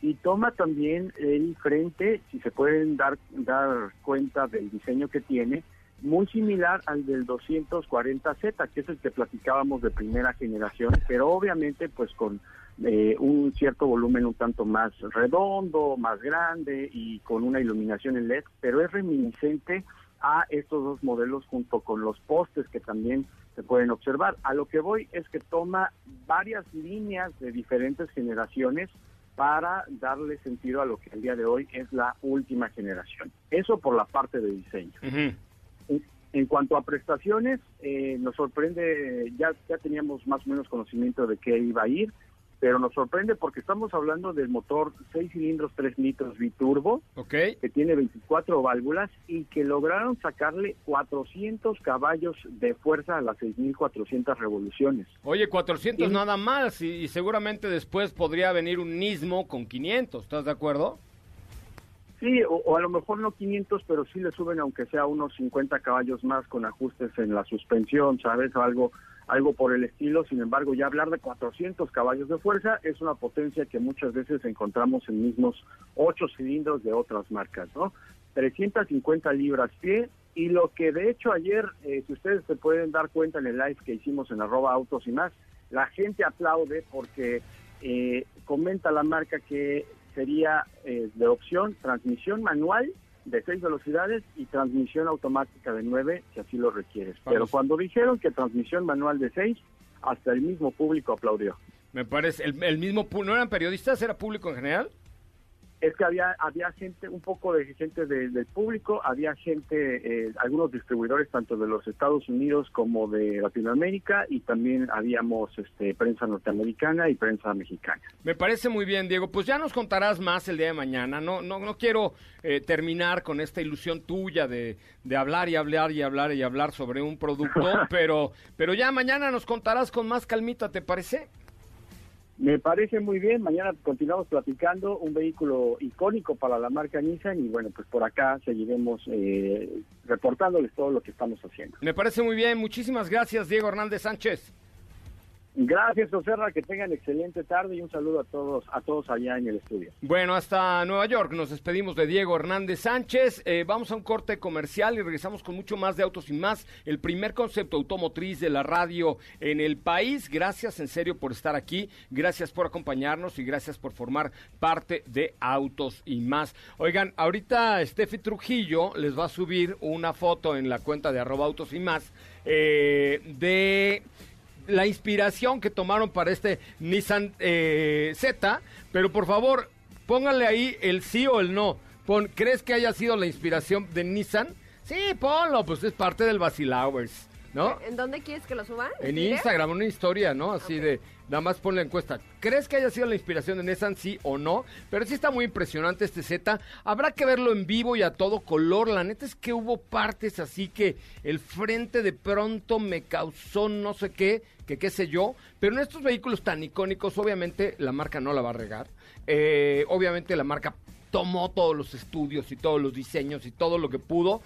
[0.00, 5.62] y toma también el frente, si se pueden dar, dar cuenta del diseño que tiene,
[6.00, 11.90] muy similar al del 240Z, que es el que platicábamos de primera generación, pero obviamente
[11.90, 12.40] pues con
[12.84, 18.28] eh, un cierto volumen un tanto más redondo, más grande y con una iluminación en
[18.28, 19.84] LED, pero es reminiscente
[20.20, 24.36] a estos dos modelos junto con los postes que también se pueden observar.
[24.42, 25.92] A lo que voy es que toma
[26.26, 28.88] varias líneas de diferentes generaciones
[29.36, 33.30] para darle sentido a lo que el día de hoy es la última generación.
[33.50, 35.00] Eso por la parte de diseño.
[36.32, 41.36] En cuanto a prestaciones, eh, nos sorprende, ya, ya teníamos más o menos conocimiento de
[41.36, 42.12] qué iba a ir,
[42.60, 47.94] pero nos sorprende porque estamos hablando del motor 6 cilindros 3 litros biturbo, que tiene
[47.94, 55.06] 24 válvulas y que lograron sacarle 400 caballos de fuerza a las 6.400 revoluciones.
[55.24, 56.12] Oye, 400 Sí.
[56.14, 60.98] nada más y, y seguramente después podría venir un Nismo con 500, ¿estás de acuerdo?
[62.20, 65.34] Sí, o, o a lo mejor no 500, pero sí le suben aunque sea unos
[65.36, 68.54] 50 caballos más con ajustes en la suspensión, ¿sabes?
[68.54, 68.92] O algo,
[69.30, 70.24] algo por el estilo.
[70.24, 74.44] Sin embargo, ya hablar de 400 caballos de fuerza es una potencia que muchas veces
[74.44, 75.64] encontramos en mismos
[75.94, 77.92] 8 cilindros de otras marcas, ¿no?
[78.34, 83.08] 350 libras pie y lo que de hecho ayer, eh, si ustedes se pueden dar
[83.08, 85.32] cuenta en el live que hicimos en arroba autos y más,
[85.70, 87.42] la gente aplaude porque
[87.82, 92.92] eh, comenta la marca que sería eh, de opción transmisión manual
[93.30, 97.16] de seis velocidades y transmisión automática de nueve, si así lo requieres.
[97.24, 99.58] Pero cuando dijeron que transmisión manual de seis,
[100.02, 101.56] hasta el mismo público aplaudió.
[101.92, 104.00] Me parece, el, el mismo, ¿no eran periodistas?
[104.02, 104.90] ¿Era público en general?
[105.80, 110.70] Es que había había gente, un poco de gente del público, había gente, eh, algunos
[110.70, 117.08] distribuidores tanto de los Estados Unidos como de Latinoamérica y también habíamos este, prensa norteamericana
[117.08, 118.02] y prensa mexicana.
[118.24, 119.30] Me parece muy bien, Diego.
[119.30, 121.20] Pues ya nos contarás más el día de mañana.
[121.20, 125.92] No no no quiero eh, terminar con esta ilusión tuya de, de hablar y hablar
[125.92, 130.26] y hablar y hablar sobre un producto, pero pero ya mañana nos contarás con más
[130.26, 131.28] calmita, ¿te parece?
[132.40, 137.48] Me parece muy bien, mañana continuamos platicando, un vehículo icónico para la marca Nissan y
[137.48, 139.68] bueno, pues por acá seguiremos eh,
[140.06, 141.76] reportándoles todo lo que estamos haciendo.
[141.82, 144.54] Me parece muy bien, muchísimas gracias Diego Hernández Sánchez.
[145.56, 149.48] Gracias, Oserra, que tengan excelente tarde y un saludo a todos, a todos allá en
[149.48, 149.90] el estudio.
[150.00, 153.42] Bueno, hasta Nueva York nos despedimos de Diego Hernández Sánchez.
[153.44, 156.66] Eh, vamos a un corte comercial y regresamos con mucho más de Autos y Más,
[156.84, 160.28] el primer concepto automotriz de la radio en el país.
[160.30, 165.34] Gracias en serio por estar aquí, gracias por acompañarnos y gracias por formar parte de
[165.40, 166.54] Autos y Más.
[166.78, 171.46] Oigan, ahorita Steffi Trujillo les va a subir una foto en la cuenta de arroba
[171.46, 172.12] Autos y Más
[172.44, 174.02] eh, de
[174.70, 178.60] la inspiración que tomaron para este Nissan eh, Z,
[178.92, 179.70] pero por favor,
[180.06, 181.78] pónganle ahí el sí o el no.
[182.06, 184.54] Pon, ¿Crees que haya sido la inspiración de Nissan?
[184.84, 187.78] Sí, ponlo, pues es parte del Basilowers, ¿no?
[187.86, 188.90] ¿En dónde quieres que lo suban?
[189.00, 190.52] En Instagram, una historia, ¿no?
[190.52, 191.00] Así de,
[191.30, 192.20] nada más pon la encuesta.
[192.40, 194.64] ¿Crees que haya sido la inspiración de Nissan, sí o no?
[194.90, 196.60] Pero sí está muy impresionante este Z.
[196.84, 198.88] Habrá que verlo en vivo y a todo color.
[198.88, 203.94] La neta es que hubo partes así que el frente de pronto me causó no
[203.94, 208.20] sé qué que qué sé yo, pero en estos vehículos tan icónicos, obviamente la marca
[208.20, 208.88] no la va a regar.
[209.26, 210.74] Eh, obviamente la marca
[211.10, 214.42] tomó todos los estudios y todos los diseños y todo lo que pudo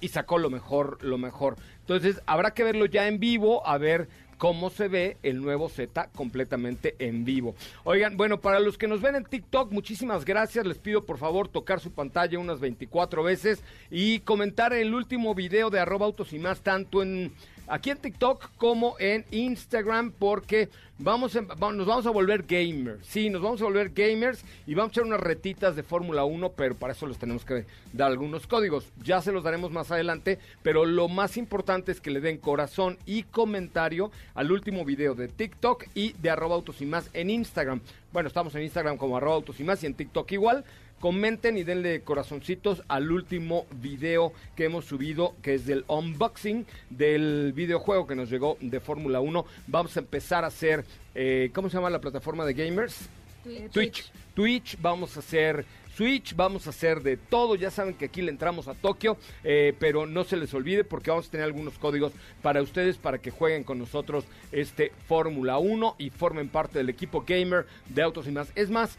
[0.00, 1.56] y sacó lo mejor, lo mejor.
[1.80, 6.08] Entonces habrá que verlo ya en vivo, a ver cómo se ve el nuevo Z
[6.14, 7.54] completamente en vivo.
[7.84, 10.64] Oigan, bueno, para los que nos ven en TikTok, muchísimas gracias.
[10.64, 15.70] Les pido por favor tocar su pantalla unas 24 veces y comentar el último video
[15.70, 17.32] de arroba autos y más, tanto en
[17.68, 23.06] aquí en TikTok como en Instagram porque vamos nos vamos a volver gamers.
[23.06, 26.52] Sí, nos vamos a volver gamers y vamos a echar unas retitas de Fórmula 1,
[26.52, 28.92] pero para eso les tenemos que dar algunos códigos.
[29.02, 32.98] Ya se los daremos más adelante, pero lo más importante es que le den corazón
[33.06, 37.80] y comentario al último video de TikTok y de arroba autos y más en Instagram.
[38.12, 40.64] Bueno, estamos en Instagram como arroba autos y más y en TikTok igual
[41.00, 47.52] comenten y denle corazoncitos al último video que hemos subido, que es del unboxing del
[47.54, 49.44] videojuego que nos llegó de Fórmula 1.
[49.66, 50.84] Vamos a empezar a hacer,
[51.14, 53.08] eh, ¿cómo se llama la plataforma de gamers?
[53.72, 54.12] Twitch.
[54.34, 54.76] Twitch.
[54.80, 55.64] vamos a hacer
[55.98, 57.56] Switch, vamos a hacer de todo.
[57.56, 61.10] Ya saben que aquí le entramos a Tokio, eh, pero no se les olvide porque
[61.10, 65.96] vamos a tener algunos códigos para ustedes para que jueguen con nosotros este Fórmula 1
[65.98, 68.52] y formen parte del equipo gamer de Autos y más.
[68.54, 68.96] Es más,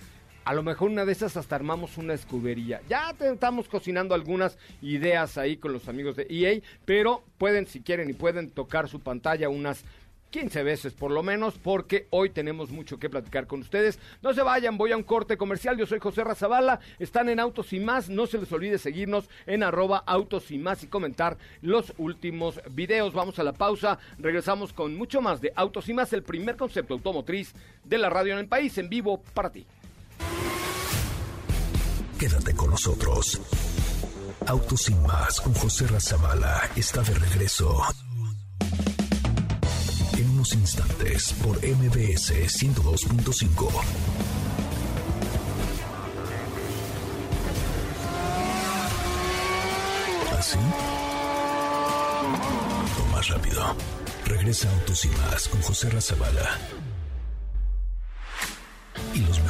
[0.49, 2.81] a lo mejor una de esas hasta armamos una escudería.
[2.89, 8.09] Ya estamos cocinando algunas ideas ahí con los amigos de EA, pero pueden, si quieren
[8.09, 9.85] y pueden, tocar su pantalla unas
[10.31, 13.99] 15 veces por lo menos, porque hoy tenemos mucho que platicar con ustedes.
[14.23, 15.77] No se vayan, voy a un corte comercial.
[15.77, 18.09] Yo soy José Razabala, están en Autos y Más.
[18.09, 23.13] No se les olvide seguirnos en arroba Autos y Más y comentar los últimos videos.
[23.13, 26.95] Vamos a la pausa, regresamos con mucho más de Autos y Más, el primer concepto
[26.95, 29.67] automotriz de la radio en el país, en vivo para ti.
[32.19, 33.39] Quédate con nosotros.
[34.45, 37.81] Autos sin más con José Razabala está de regreso.
[40.17, 43.69] En unos instantes por MBS 102.5.
[50.37, 50.57] ¿Así?
[53.01, 53.75] O más rápido.
[54.25, 56.59] Regresa Autos y más con José Razabala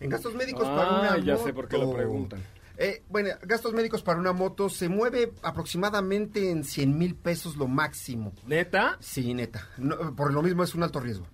[0.01, 1.97] En gastos médicos Ah, para una ya sé por qué lo moto.
[1.97, 2.41] preguntan.
[2.77, 7.69] Eh, bueno, gastos médicos para una moto se mueve aproximadamente en 100 mil pesos lo
[7.69, 8.33] máximo.
[8.47, 8.97] ¿Neta?
[9.01, 9.69] Sí, neta.
[9.79, 11.27] No, por lo mismo es un alto riesgo.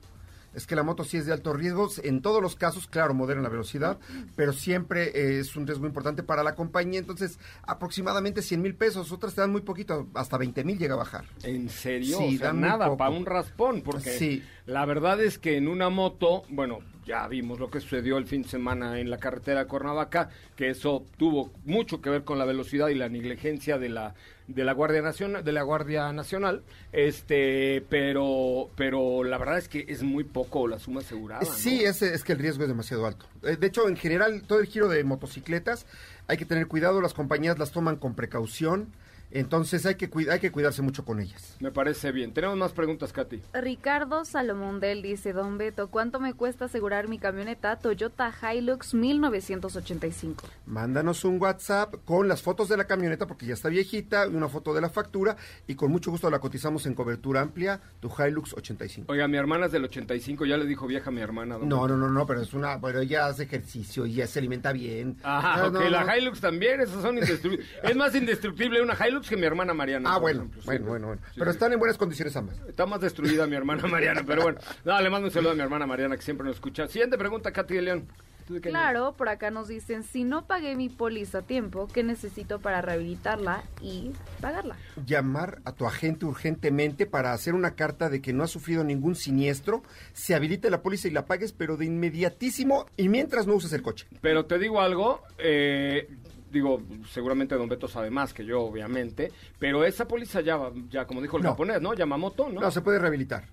[0.52, 1.88] Es que la moto sí es de alto riesgo.
[2.02, 3.98] En todos los casos, claro, modera la velocidad,
[4.34, 6.98] pero siempre eh, es un riesgo importante para la compañía.
[6.98, 9.12] Entonces, aproximadamente 100 mil pesos.
[9.12, 11.24] Otras te dan muy poquito, hasta 20 mil llega a bajar.
[11.44, 12.18] ¿En serio?
[12.18, 14.42] Sí, o sea, dan nada, para un raspón, porque Sí.
[14.66, 16.80] la verdad es que en una moto, bueno,
[17.10, 20.70] ya vimos lo que sucedió el fin de semana en la carretera de Cuernavaca, que
[20.70, 24.14] eso tuvo mucho que ver con la velocidad y la negligencia de la
[24.46, 29.84] de la Guardia Nacional, de la Guardia Nacional, este, pero pero la verdad es que
[29.88, 31.44] es muy poco la suma asegurada.
[31.44, 33.26] Sí, es, es que el riesgo es demasiado alto.
[33.42, 35.86] Eh, De hecho, en general, todo el giro de motocicletas
[36.28, 38.92] hay que tener cuidado, las compañías las toman con precaución,
[39.30, 41.56] entonces hay que, cuida- hay que cuidarse mucho con ellas.
[41.60, 42.32] Me parece bien.
[42.32, 43.40] Tenemos más preguntas, Katy.
[43.54, 50.48] Ricardo Salomondel dice, Don Beto, ¿cuánto me cuesta asegurar mi camioneta Toyota Hilux 1985?
[50.66, 54.48] Mándanos un WhatsApp con las fotos de la camioneta, porque ya está viejita, y una
[54.48, 58.54] foto de la factura, y con mucho gusto la cotizamos en cobertura amplia, tu Hilux
[58.54, 59.12] 85.
[59.12, 61.58] Oiga, mi hermana es del 85, ya le dijo vieja a mi hermana.
[61.58, 64.38] don No, no, no, no, pero es una, bueno, ella hace ejercicio y ya se
[64.38, 65.16] alimenta bien.
[65.22, 66.16] Ajá, Ah, ok, no, la no.
[66.16, 67.66] Hilux también, esas son indestructibles.
[67.82, 70.14] es más indestructible una Hilux que mi hermana Mariana.
[70.14, 70.88] Ah, bueno, ejemplo, bueno, sí.
[70.88, 71.22] bueno, bueno.
[71.26, 71.56] Sí, Pero sí.
[71.56, 72.58] están en buenas condiciones ambas.
[72.68, 74.58] Está más destruida mi hermana Mariana, pero bueno.
[74.84, 76.86] No, le mando un saludo a mi hermana Mariana que siempre nos escucha.
[76.88, 78.06] Siguiente pregunta, Katy de León.
[78.46, 81.86] ¿Tú de qué Claro, por acá nos dicen, si no pagué mi póliza a tiempo,
[81.92, 84.76] ¿qué necesito para rehabilitarla y pagarla?
[85.06, 89.14] llamar a tu agente urgentemente para hacer una carta de que no has sufrido ningún
[89.14, 89.82] siniestro,
[90.14, 93.82] se habilite la póliza y la pagues, pero de inmediatísimo y mientras no uses el
[93.82, 94.06] coche.
[94.20, 96.08] Pero te digo algo, eh,
[96.50, 100.58] digo, seguramente Don Beto sabe más que yo, obviamente, pero esa póliza ya,
[100.90, 101.50] ya como dijo el No.
[101.50, 101.94] japonés, ¿no?
[101.94, 102.60] Yamamoto, ¿no?
[102.60, 103.44] No, se puede rehabilitar.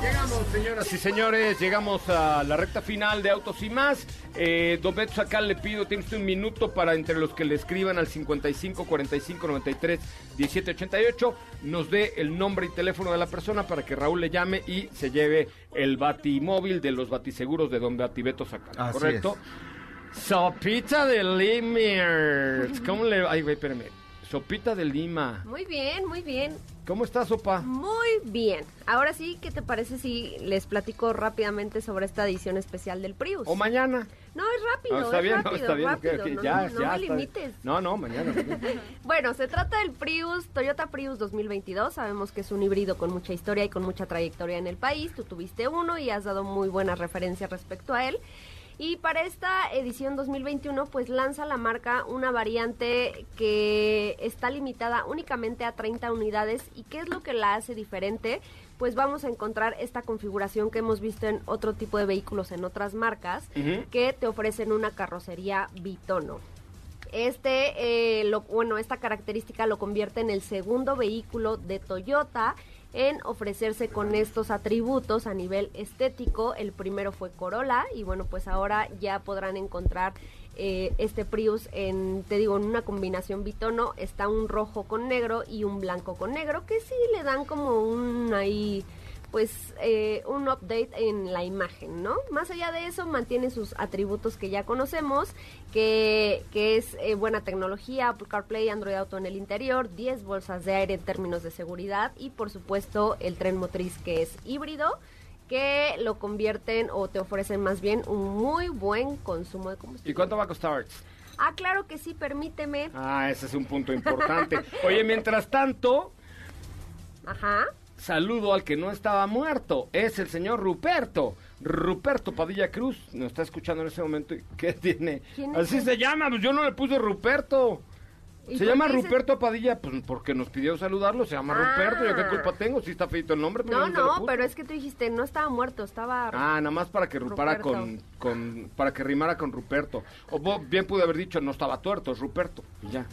[0.00, 4.06] Llegamos, señoras y señores, llegamos a la recta final de Autos y Más.
[4.36, 7.56] Eh, Don Beto Sacal, le pido, tiene usted un minuto para entre los que le
[7.56, 10.00] escriban al 55 45 93
[10.36, 14.30] 17 88, nos dé el nombre y teléfono de la persona para que Raúl le
[14.30, 19.36] llame y se lleve el batimóvil de los batiseguros de Don Batibeto Sacal, Así ¿correcto?
[20.12, 22.80] Sopita de Limers.
[22.80, 23.26] ¿Cómo le...?
[23.28, 23.84] Ay, güey, espérame.
[24.30, 25.42] Sopita de Lima.
[25.46, 26.54] Muy bien, muy bien.
[26.86, 27.60] ¿Cómo está, Sopa?
[27.62, 28.64] Muy bien.
[28.86, 33.42] Ahora sí, ¿qué te parece si les platico rápidamente sobre esta edición especial del Prius?
[33.46, 34.06] ¿O mañana?
[34.34, 35.88] No, es rápido, No, está es bien, rápido, no, está bien.
[35.88, 36.26] rápido.
[36.28, 36.92] no, ya, no, ya.
[36.92, 37.54] me limites.
[37.62, 38.34] No, no, mañana.
[39.04, 41.94] Bueno, se trata del Prius, Toyota Prius 2022.
[41.94, 45.12] Sabemos que es un híbrido con mucha historia y con mucha trayectoria en el país.
[45.14, 48.18] Tú tuviste uno y has dado muy buenas referencias respecto a él.
[48.80, 55.64] Y para esta edición 2021, pues lanza la marca una variante que está limitada únicamente
[55.64, 56.62] a 30 unidades.
[56.76, 58.40] ¿Y qué es lo que la hace diferente?
[58.78, 62.64] Pues vamos a encontrar esta configuración que hemos visto en otro tipo de vehículos en
[62.64, 63.48] otras marcas,
[63.90, 66.38] que te ofrecen una carrocería bitono.
[67.10, 72.54] Este, eh, lo, bueno, esta característica lo convierte en el segundo vehículo de Toyota
[72.98, 76.56] en ofrecerse con estos atributos a nivel estético.
[76.56, 80.14] El primero fue Corolla y bueno, pues ahora ya podrán encontrar
[80.56, 83.94] eh, este Prius en, te digo, en una combinación bitono.
[83.96, 87.82] Está un rojo con negro y un blanco con negro que sí le dan como
[87.84, 88.84] un ahí
[89.30, 92.16] pues eh, un update en la imagen, ¿no?
[92.30, 95.30] Más allá de eso, mantiene sus atributos que ya conocemos,
[95.72, 100.64] que, que es eh, buena tecnología, Apple CarPlay, Android Auto en el interior, 10 bolsas
[100.64, 104.98] de aire en términos de seguridad y por supuesto el tren motriz que es híbrido
[105.48, 110.10] que lo convierten o te ofrecen más bien un muy buen consumo de combustible.
[110.10, 110.84] ¿Y cuánto va a costar?
[111.38, 112.90] Ah, claro que sí, permíteme.
[112.94, 114.58] Ah, ese es un punto importante.
[114.84, 116.12] Oye, mientras tanto,
[117.24, 117.66] Ajá.
[117.98, 119.88] Saludo al que no estaba muerto.
[119.92, 121.34] Es el señor Ruperto.
[121.60, 122.96] Ruperto Padilla Cruz.
[123.12, 124.34] Nos está escuchando en ese momento.
[124.34, 125.22] ¿Y ¿Qué tiene?
[125.34, 126.28] ¿Quién es Así se llama.
[126.30, 127.82] Pues yo no le puse Ruperto.
[128.50, 131.26] ¿Y Se llama Ruperto Padilla, pues porque nos pidió saludarlo.
[131.26, 131.74] Se llama Ah.
[131.76, 132.06] Ruperto.
[132.06, 132.80] ¿Yo qué culpa tengo?
[132.80, 133.62] Si está feito el nombre.
[133.62, 136.28] pero No, no, pero es que tú dijiste, no estaba muerto, estaba...
[136.32, 140.02] Ah, nada más para que rupara con, con, para que rimara con Ruperto.
[140.30, 142.62] O bien pude haber dicho, no estaba tuerto, es Ruperto.
[142.82, 143.04] Y ya,